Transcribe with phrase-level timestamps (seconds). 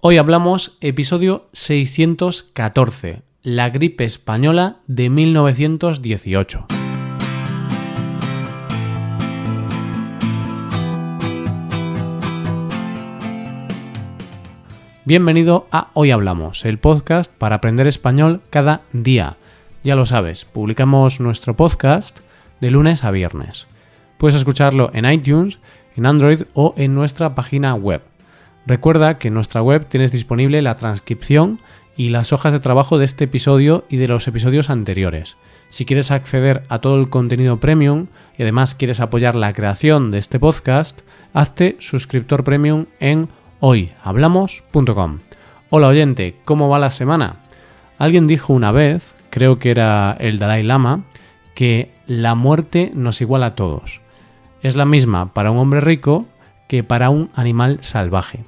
[0.00, 6.66] Hoy hablamos episodio 614, la gripe española de 1918.
[15.04, 19.36] Bienvenido a Hoy Hablamos, el podcast para aprender español cada día.
[19.82, 22.20] Ya lo sabes, publicamos nuestro podcast
[22.60, 23.66] de lunes a viernes.
[24.16, 25.58] Puedes escucharlo en iTunes,
[25.96, 28.00] en Android o en nuestra página web
[28.68, 31.58] Recuerda que en nuestra web tienes disponible la transcripción
[31.96, 35.38] y las hojas de trabajo de este episodio y de los episodios anteriores.
[35.70, 40.18] Si quieres acceder a todo el contenido premium y además quieres apoyar la creación de
[40.18, 41.00] este podcast,
[41.32, 45.20] hazte suscriptor premium en hoyhablamos.com.
[45.70, 47.36] Hola oyente, ¿cómo va la semana?
[47.96, 51.04] Alguien dijo una vez, creo que era el Dalai Lama,
[51.54, 54.02] que la muerte nos iguala a todos.
[54.60, 56.26] Es la misma para un hombre rico
[56.68, 58.44] que para un animal salvaje.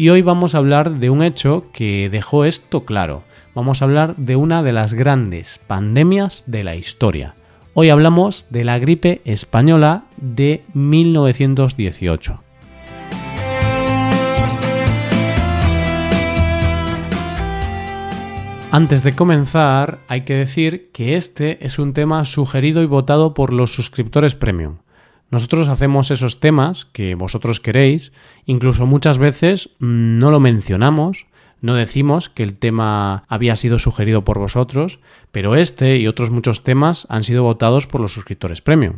[0.00, 3.22] Y hoy vamos a hablar de un hecho que dejó esto claro.
[3.54, 7.34] Vamos a hablar de una de las grandes pandemias de la historia.
[7.74, 12.42] Hoy hablamos de la gripe española de 1918.
[18.72, 23.52] Antes de comenzar, hay que decir que este es un tema sugerido y votado por
[23.52, 24.78] los suscriptores premium.
[25.30, 28.12] Nosotros hacemos esos temas que vosotros queréis,
[28.46, 31.26] incluso muchas veces mm, no lo mencionamos,
[31.60, 34.98] no decimos que el tema había sido sugerido por vosotros,
[35.30, 38.96] pero este y otros muchos temas han sido votados por los suscriptores premium.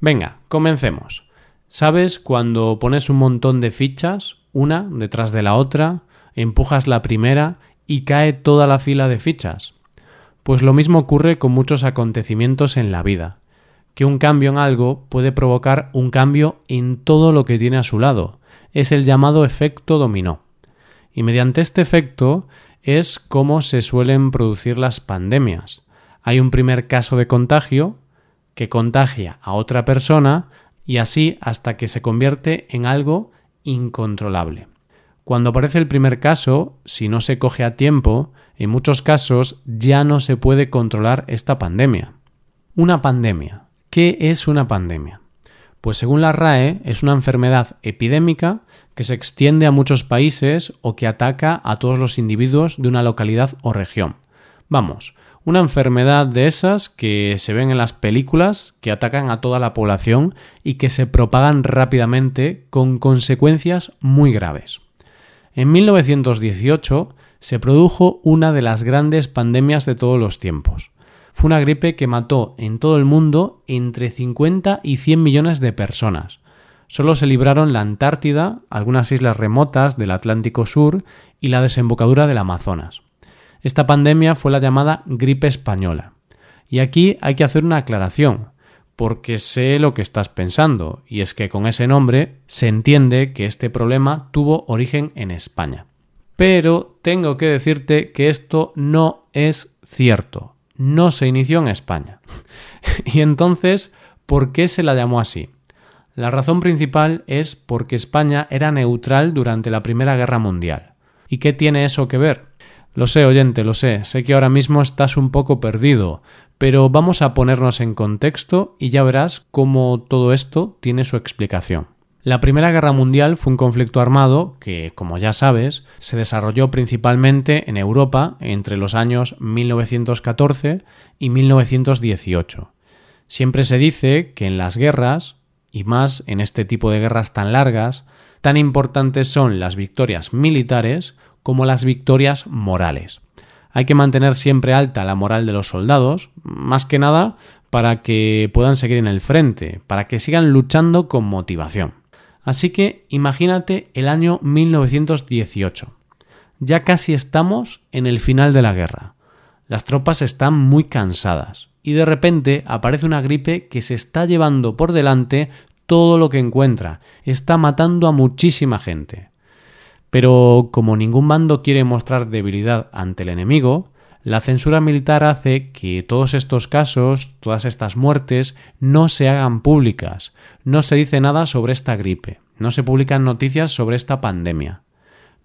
[0.00, 1.28] Venga, comencemos.
[1.68, 6.02] ¿Sabes cuando pones un montón de fichas, una detrás de la otra,
[6.34, 9.74] empujas la primera y cae toda la fila de fichas?
[10.42, 13.40] Pues lo mismo ocurre con muchos acontecimientos en la vida
[13.94, 17.82] que un cambio en algo puede provocar un cambio en todo lo que tiene a
[17.82, 18.40] su lado.
[18.72, 20.40] Es el llamado efecto dominó.
[21.12, 22.46] Y mediante este efecto
[22.82, 25.82] es como se suelen producir las pandemias.
[26.22, 27.96] Hay un primer caso de contagio
[28.54, 30.48] que contagia a otra persona
[30.84, 33.32] y así hasta que se convierte en algo
[33.62, 34.68] incontrolable.
[35.24, 40.04] Cuando aparece el primer caso, si no se coge a tiempo, en muchos casos ya
[40.04, 42.14] no se puede controlar esta pandemia.
[42.74, 45.20] Una pandemia, ¿Qué es una pandemia?
[45.80, 48.60] Pues según la RAE es una enfermedad epidémica
[48.94, 53.02] que se extiende a muchos países o que ataca a todos los individuos de una
[53.02, 54.14] localidad o región.
[54.68, 59.58] Vamos, una enfermedad de esas que se ven en las películas, que atacan a toda
[59.58, 64.82] la población y que se propagan rápidamente con consecuencias muy graves.
[65.52, 67.08] En 1918
[67.40, 70.92] se produjo una de las grandes pandemias de todos los tiempos
[71.32, 75.72] fue una gripe que mató en todo el mundo entre 50 y 100 millones de
[75.72, 76.40] personas.
[76.88, 81.04] Solo se libraron la Antártida, algunas islas remotas del Atlántico Sur
[81.40, 83.02] y la desembocadura del Amazonas.
[83.62, 86.14] Esta pandemia fue la llamada gripe española.
[86.68, 88.48] Y aquí hay que hacer una aclaración,
[88.96, 93.46] porque sé lo que estás pensando, y es que con ese nombre se entiende que
[93.46, 95.86] este problema tuvo origen en España.
[96.36, 102.20] Pero tengo que decirte que esto no es cierto no se inició en España.
[103.04, 103.92] y entonces,
[104.24, 105.50] ¿por qué se la llamó así?
[106.14, 110.94] La razón principal es porque España era neutral durante la Primera Guerra Mundial.
[111.28, 112.46] ¿Y qué tiene eso que ver?
[112.94, 116.22] Lo sé, oyente, lo sé, sé que ahora mismo estás un poco perdido,
[116.56, 121.88] pero vamos a ponernos en contexto y ya verás cómo todo esto tiene su explicación.
[122.22, 127.70] La Primera Guerra Mundial fue un conflicto armado que, como ya sabes, se desarrolló principalmente
[127.70, 130.84] en Europa entre los años 1914
[131.18, 132.72] y 1918.
[133.26, 135.36] Siempre se dice que en las guerras,
[135.72, 138.04] y más en este tipo de guerras tan largas,
[138.42, 143.22] tan importantes son las victorias militares como las victorias morales.
[143.70, 147.38] Hay que mantener siempre alta la moral de los soldados, más que nada
[147.70, 151.99] para que puedan seguir en el frente, para que sigan luchando con motivación.
[152.42, 155.92] Así que imagínate el año 1918.
[156.58, 159.14] Ya casi estamos en el final de la guerra.
[159.66, 164.76] Las tropas están muy cansadas y de repente aparece una gripe que se está llevando
[164.76, 165.50] por delante
[165.86, 169.30] todo lo que encuentra, está matando a muchísima gente.
[170.10, 173.88] Pero como ningún bando quiere mostrar debilidad ante el enemigo,
[174.22, 180.34] la censura militar hace que todos estos casos, todas estas muertes, no se hagan públicas,
[180.62, 184.82] no se dice nada sobre esta gripe, no se publican noticias sobre esta pandemia.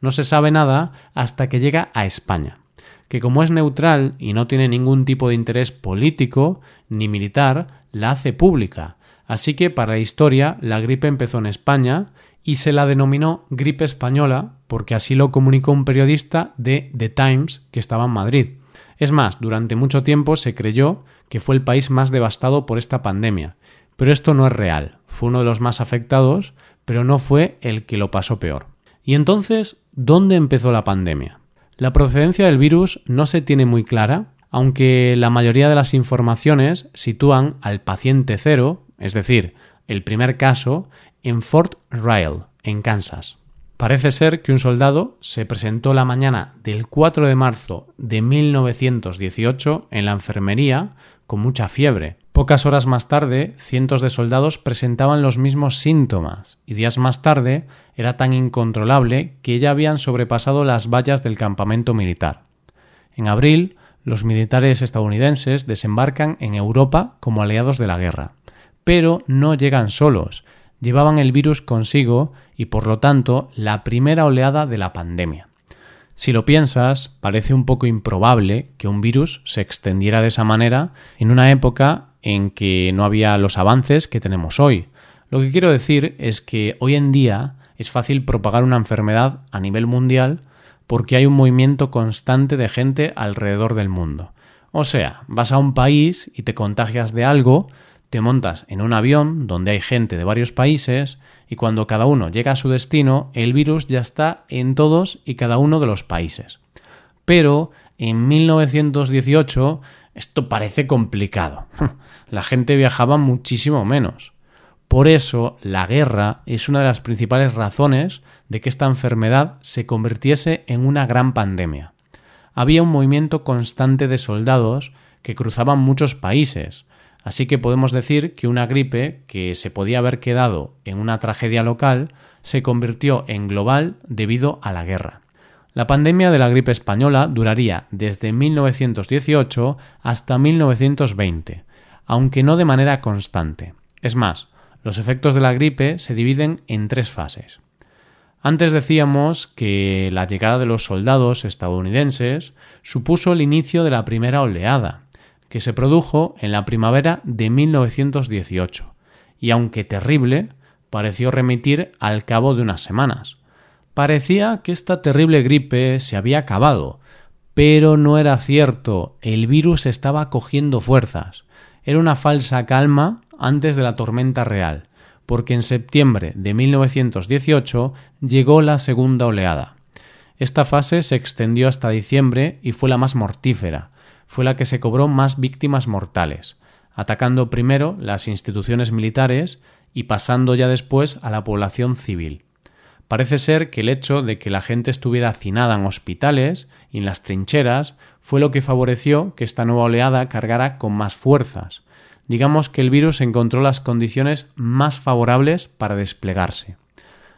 [0.02, 2.60] No se sabe nada hasta que llega a España,
[3.08, 8.12] que como es neutral y no tiene ningún tipo de interés político ni militar, la
[8.12, 8.98] hace pública.
[9.26, 12.12] Así que para la historia la gripe empezó en España
[12.44, 17.62] y se la denominó gripe española porque así lo comunicó un periodista de The Times
[17.72, 18.48] que estaba en Madrid.
[18.98, 23.02] Es más, durante mucho tiempo se creyó que fue el país más devastado por esta
[23.02, 23.56] pandemia,
[23.96, 24.98] pero esto no es real.
[25.06, 26.54] Fue uno de los más afectados,
[26.86, 28.68] pero no fue el que lo pasó peor.
[29.04, 31.40] Y entonces, ¿dónde empezó la pandemia?
[31.78, 36.90] La procedencia del virus no se tiene muy clara, aunque la mayoría de las informaciones
[36.94, 39.56] sitúan al paciente cero, es decir,
[39.88, 40.90] el primer caso,
[41.24, 43.38] en Fort Riley, en Kansas.
[43.78, 49.88] Parece ser que un soldado se presentó la mañana del 4 de marzo de 1918
[49.92, 50.94] en la enfermería
[51.28, 52.16] con mucha fiebre.
[52.32, 57.66] Pocas horas más tarde, cientos de soldados presentaban los mismos síntomas y días más tarde
[57.96, 62.44] era tan incontrolable que ya habían sobrepasado las vallas del campamento militar.
[63.14, 68.34] En abril, los militares estadounidenses desembarcan en Europa como aliados de la guerra.
[68.86, 70.46] Pero no llegan solos,
[70.82, 75.48] llevaban el virus consigo y por lo tanto la primera oleada de la pandemia.
[76.16, 80.94] Si lo piensas, parece un poco improbable que un virus se extendiera de esa manera
[81.20, 84.88] en una época en que no había los avances que tenemos hoy.
[85.30, 89.60] Lo que quiero decir es que hoy en día es fácil propagar una enfermedad a
[89.60, 90.40] nivel mundial
[90.88, 94.32] porque hay un movimiento constante de gente alrededor del mundo.
[94.72, 97.68] O sea, vas a un país y te contagias de algo,
[98.16, 101.20] te montas en un avión donde hay gente de varios países
[101.50, 105.36] y cuando cada uno llega a su destino, el virus ya está en todos y
[105.36, 106.62] cada uno de los países.
[107.26, 109.82] Pero en 1918
[110.14, 111.66] esto parece complicado.
[112.30, 114.32] La gente viajaba muchísimo menos.
[114.88, 119.86] Por eso, la guerra es una de las principales razones de que esta enfermedad se
[119.86, 121.92] convirtiese en una gran pandemia.
[122.54, 126.86] Había un movimiento constante de soldados que cruzaban muchos países,
[127.26, 131.64] así que podemos decir que una gripe que se podía haber quedado en una tragedia
[131.64, 132.10] local
[132.44, 135.22] se convirtió en global debido a la guerra.
[135.74, 141.66] La pandemia de la gripe española duraría desde 1918 hasta 1920,
[142.06, 143.74] aunque no de manera constante.
[144.04, 144.48] Es más,
[144.84, 147.60] los efectos de la gripe se dividen en tres fases.
[148.44, 154.44] Antes decíamos que la llegada de los soldados estadounidenses supuso el inicio de la primera
[154.44, 155.05] oleada,
[155.50, 158.94] que se produjo en la primavera de 1918,
[159.40, 160.50] y aunque terrible,
[160.90, 163.38] pareció remitir al cabo de unas semanas.
[163.94, 167.00] Parecía que esta terrible gripe se había acabado,
[167.54, 171.46] pero no era cierto, el virus estaba cogiendo fuerzas.
[171.84, 174.84] Era una falsa calma antes de la tormenta real,
[175.26, 179.76] porque en septiembre de 1918 llegó la segunda oleada.
[180.38, 183.92] Esta fase se extendió hasta diciembre y fue la más mortífera,
[184.28, 186.58] fue la que se cobró más víctimas mortales,
[186.94, 189.62] atacando primero las instituciones militares
[189.94, 192.44] y pasando ya después a la población civil.
[193.08, 197.06] Parece ser que el hecho de que la gente estuviera hacinada en hospitales y en
[197.06, 201.84] las trincheras fue lo que favoreció que esta nueva oleada cargara con más fuerzas,
[202.28, 206.78] digamos que el virus encontró las condiciones más favorables para desplegarse.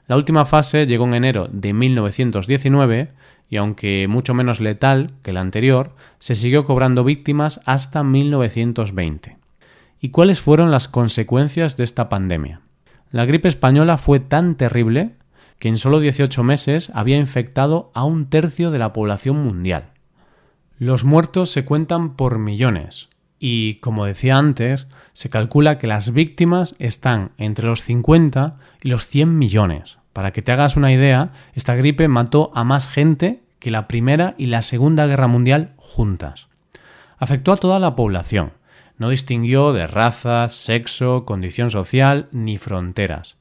[0.08, 3.12] La última fase llegó en enero de 1919
[3.50, 9.38] y aunque mucho menos letal que la anterior, se siguió cobrando víctimas hasta 1920.
[10.00, 12.62] ¿Y cuáles fueron las consecuencias de esta pandemia?
[13.10, 15.16] La gripe española fue tan terrible
[15.60, 19.92] que en solo 18 meses había infectado a un tercio de la población mundial.
[20.78, 26.76] Los muertos se cuentan por millones, y, como decía antes, se calcula que las víctimas
[26.80, 29.98] están entre los 50 y los 100 millones.
[30.18, 34.34] Para que te hagas una idea, esta gripe mató a más gente que la Primera
[34.40, 36.48] y la Segunda Guerra Mundial juntas.
[37.20, 38.54] Afectó a toda la población.
[38.98, 43.38] No distinguió de raza, sexo, condición social ni fronteras,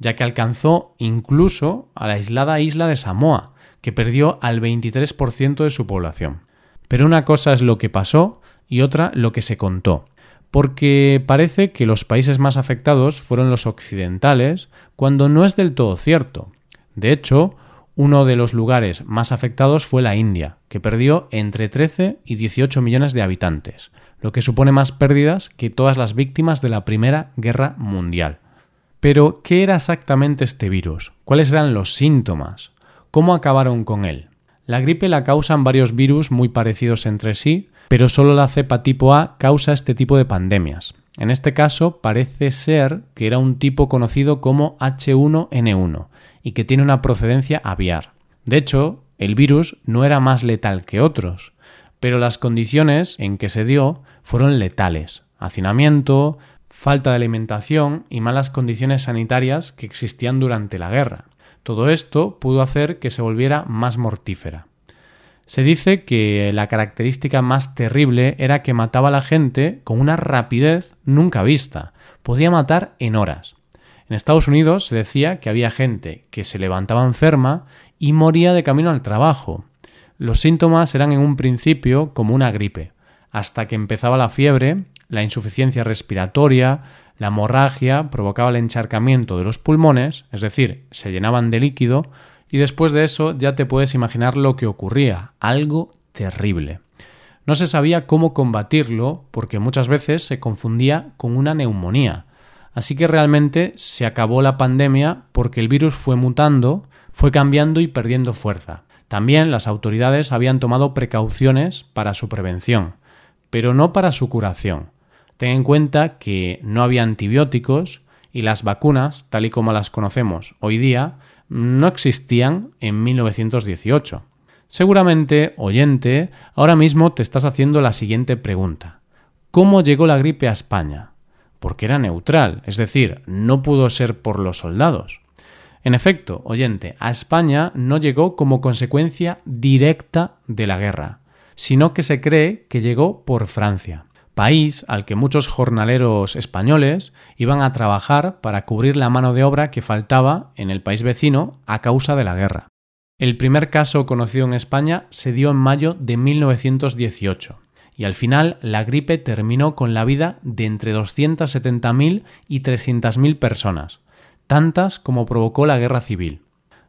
[0.00, 5.70] ya que alcanzó incluso a la aislada isla de Samoa, que perdió al 23% de
[5.70, 6.42] su población.
[6.88, 10.04] Pero una cosa es lo que pasó y otra lo que se contó,
[10.50, 15.96] porque parece que los países más afectados fueron los occidentales, cuando no es del todo
[15.96, 16.52] cierto.
[16.94, 17.56] De hecho,
[17.96, 22.80] uno de los lugares más afectados fue la India, que perdió entre 13 y 18
[22.80, 23.90] millones de habitantes,
[24.20, 28.38] lo que supone más pérdidas que todas las víctimas de la Primera Guerra Mundial.
[29.00, 31.12] Pero, ¿qué era exactamente este virus?
[31.24, 32.72] ¿Cuáles eran los síntomas?
[33.10, 34.28] ¿Cómo acabaron con él?
[34.66, 39.14] La gripe la causan varios virus muy parecidos entre sí, pero solo la cepa tipo
[39.14, 40.94] A causa este tipo de pandemias.
[41.16, 46.06] En este caso parece ser que era un tipo conocido como H1N1
[46.42, 48.12] y que tiene una procedencia aviar.
[48.44, 51.52] De hecho, el virus no era más letal que otros,
[51.98, 55.24] pero las condiciones en que se dio fueron letales.
[55.38, 56.38] Hacinamiento,
[56.70, 61.24] falta de alimentación y malas condiciones sanitarias que existían durante la guerra.
[61.64, 64.66] Todo esto pudo hacer que se volviera más mortífera.
[65.48, 70.14] Se dice que la característica más terrible era que mataba a la gente con una
[70.14, 71.94] rapidez nunca vista.
[72.22, 73.56] Podía matar en horas.
[74.10, 77.64] En Estados Unidos se decía que había gente que se levantaba enferma
[77.98, 79.64] y moría de camino al trabajo.
[80.18, 82.92] Los síntomas eran en un principio como una gripe,
[83.30, 86.80] hasta que empezaba la fiebre, la insuficiencia respiratoria,
[87.16, 92.02] la hemorragia provocaba el encharcamiento de los pulmones, es decir, se llenaban de líquido,
[92.50, 96.80] y después de eso ya te puedes imaginar lo que ocurría, algo terrible.
[97.46, 102.26] No se sabía cómo combatirlo porque muchas veces se confundía con una neumonía.
[102.74, 107.86] Así que realmente se acabó la pandemia porque el virus fue mutando, fue cambiando y
[107.86, 108.82] perdiendo fuerza.
[109.08, 112.94] También las autoridades habían tomado precauciones para su prevención,
[113.48, 114.90] pero no para su curación.
[115.38, 118.02] Ten en cuenta que no había antibióticos
[118.32, 121.14] y las vacunas, tal y como las conocemos hoy día,
[121.48, 124.22] no existían en 1918.
[124.68, 129.00] Seguramente, oyente, ahora mismo te estás haciendo la siguiente pregunta.
[129.50, 131.12] ¿Cómo llegó la gripe a España?
[131.58, 135.20] porque era neutral, es decir, no pudo ser por los soldados.
[135.84, 141.20] En efecto, oyente, a España no llegó como consecuencia directa de la guerra,
[141.54, 144.06] sino que se cree que llegó por Francia,
[144.38, 149.72] país al que muchos jornaleros españoles iban a trabajar para cubrir la mano de obra
[149.72, 152.68] que faltaba en el país vecino a causa de la guerra.
[153.18, 157.58] El primer caso conocido en España se dio en mayo de 1918
[157.96, 163.98] y al final la gripe terminó con la vida de entre 270.000 y 300.000 personas,
[164.46, 166.42] tantas como provocó la guerra civil.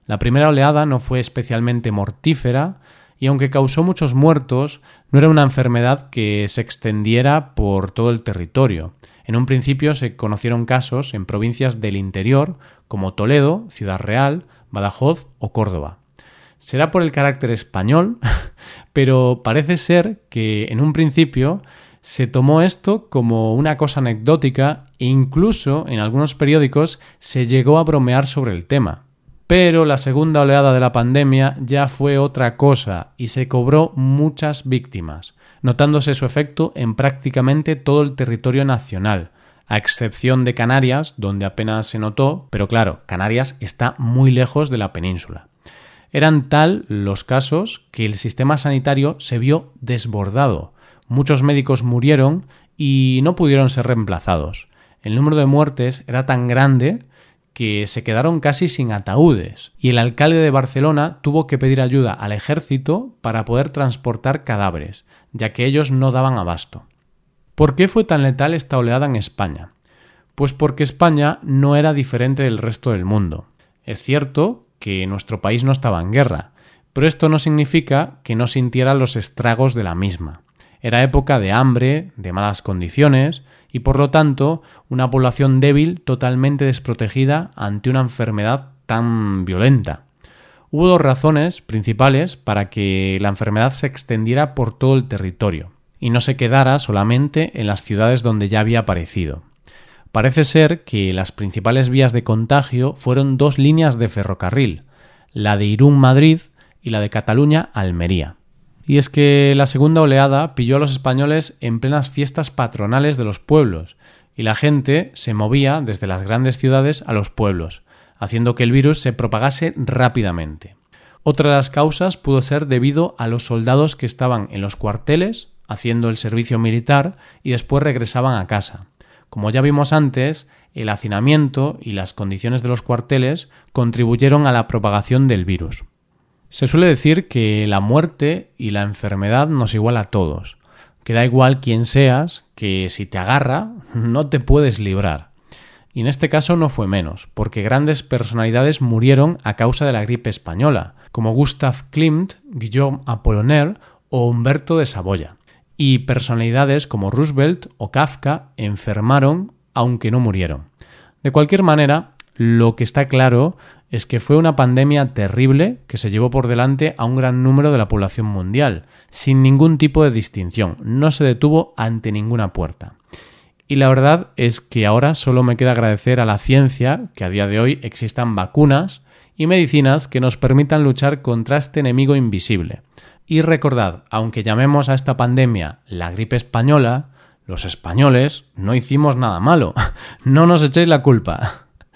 [0.05, 2.77] La primera oleada no fue especialmente mortífera
[3.19, 8.21] y aunque causó muchos muertos, no era una enfermedad que se extendiera por todo el
[8.21, 8.93] territorio.
[9.25, 12.57] En un principio se conocieron casos en provincias del interior
[12.87, 15.99] como Toledo, Ciudad Real, Badajoz o Córdoba.
[16.57, 18.17] Será por el carácter español,
[18.93, 21.61] pero parece ser que en un principio
[22.01, 27.83] se tomó esto como una cosa anecdótica e incluso en algunos periódicos se llegó a
[27.83, 29.08] bromear sobre el tema.
[29.49, 34.69] Pero la segunda oleada de la pandemia ya fue otra cosa y se cobró muchas
[34.69, 39.31] víctimas, notándose su efecto en prácticamente todo el territorio nacional,
[39.65, 44.77] a excepción de Canarias, donde apenas se notó, pero claro, Canarias está muy lejos de
[44.77, 45.47] la península.
[46.11, 50.73] Eran tal los casos que el sistema sanitario se vio desbordado.
[51.07, 52.45] Muchos médicos murieron
[52.77, 54.67] y no pudieron ser reemplazados.
[55.01, 57.08] El número de muertes era tan grande
[57.59, 62.13] que se quedaron casi sin ataúdes, y el alcalde de Barcelona tuvo que pedir ayuda
[62.13, 66.85] al ejército para poder transportar cadáveres, ya que ellos no daban abasto.
[67.55, 69.73] ¿Por qué fue tan letal esta oleada en España?
[70.35, 73.47] Pues porque España no era diferente del resto del mundo.
[73.83, 76.51] Es cierto que nuestro país no estaba en guerra,
[76.93, 80.43] pero esto no significa que no sintiera los estragos de la misma.
[80.79, 86.65] Era época de hambre, de malas condiciones y por lo tanto una población débil totalmente
[86.65, 90.03] desprotegida ante una enfermedad tan violenta.
[90.71, 96.11] Hubo dos razones principales para que la enfermedad se extendiera por todo el territorio y
[96.11, 99.43] no se quedara solamente en las ciudades donde ya había aparecido.
[100.11, 104.83] Parece ser que las principales vías de contagio fueron dos líneas de ferrocarril,
[105.33, 106.41] la de Irún-Madrid
[106.81, 108.38] y la de Cataluña-Almería.
[108.89, 113.23] Y es que la segunda oleada pilló a los españoles en plenas fiestas patronales de
[113.23, 113.97] los pueblos,
[114.35, 117.83] y la gente se movía desde las grandes ciudades a los pueblos,
[118.17, 120.75] haciendo que el virus se propagase rápidamente.
[121.21, 125.49] Otra de las causas pudo ser debido a los soldados que estaban en los cuarteles
[125.67, 128.87] haciendo el servicio militar y después regresaban a casa.
[129.29, 134.67] Como ya vimos antes, el hacinamiento y las condiciones de los cuarteles contribuyeron a la
[134.67, 135.83] propagación del virus.
[136.49, 140.57] Se suele decir que la muerte y la enfermedad nos iguala a todos,
[141.03, 145.29] que da igual quién seas, que si te agarra no te puedes librar.
[145.93, 150.03] Y en este caso no fue menos, porque grandes personalidades murieron a causa de la
[150.03, 153.75] gripe española, como Gustav Klimt, Guillaume Apollinaire
[154.09, 155.35] o Humberto de Saboya
[155.81, 160.65] y personalidades como Roosevelt o Kafka enfermaron aunque no murieron.
[161.23, 163.55] De cualquier manera, lo que está claro
[163.91, 167.71] es que fue una pandemia terrible que se llevó por delante a un gran número
[167.71, 172.93] de la población mundial, sin ningún tipo de distinción, no se detuvo ante ninguna puerta.
[173.67, 177.29] Y la verdad es que ahora solo me queda agradecer a la ciencia que a
[177.29, 179.03] día de hoy existan vacunas
[179.35, 182.81] y medicinas que nos permitan luchar contra este enemigo invisible.
[183.27, 187.09] Y recordad, aunque llamemos a esta pandemia la gripe española,
[187.45, 189.73] los españoles no hicimos nada malo.
[190.25, 191.68] No nos echéis la culpa.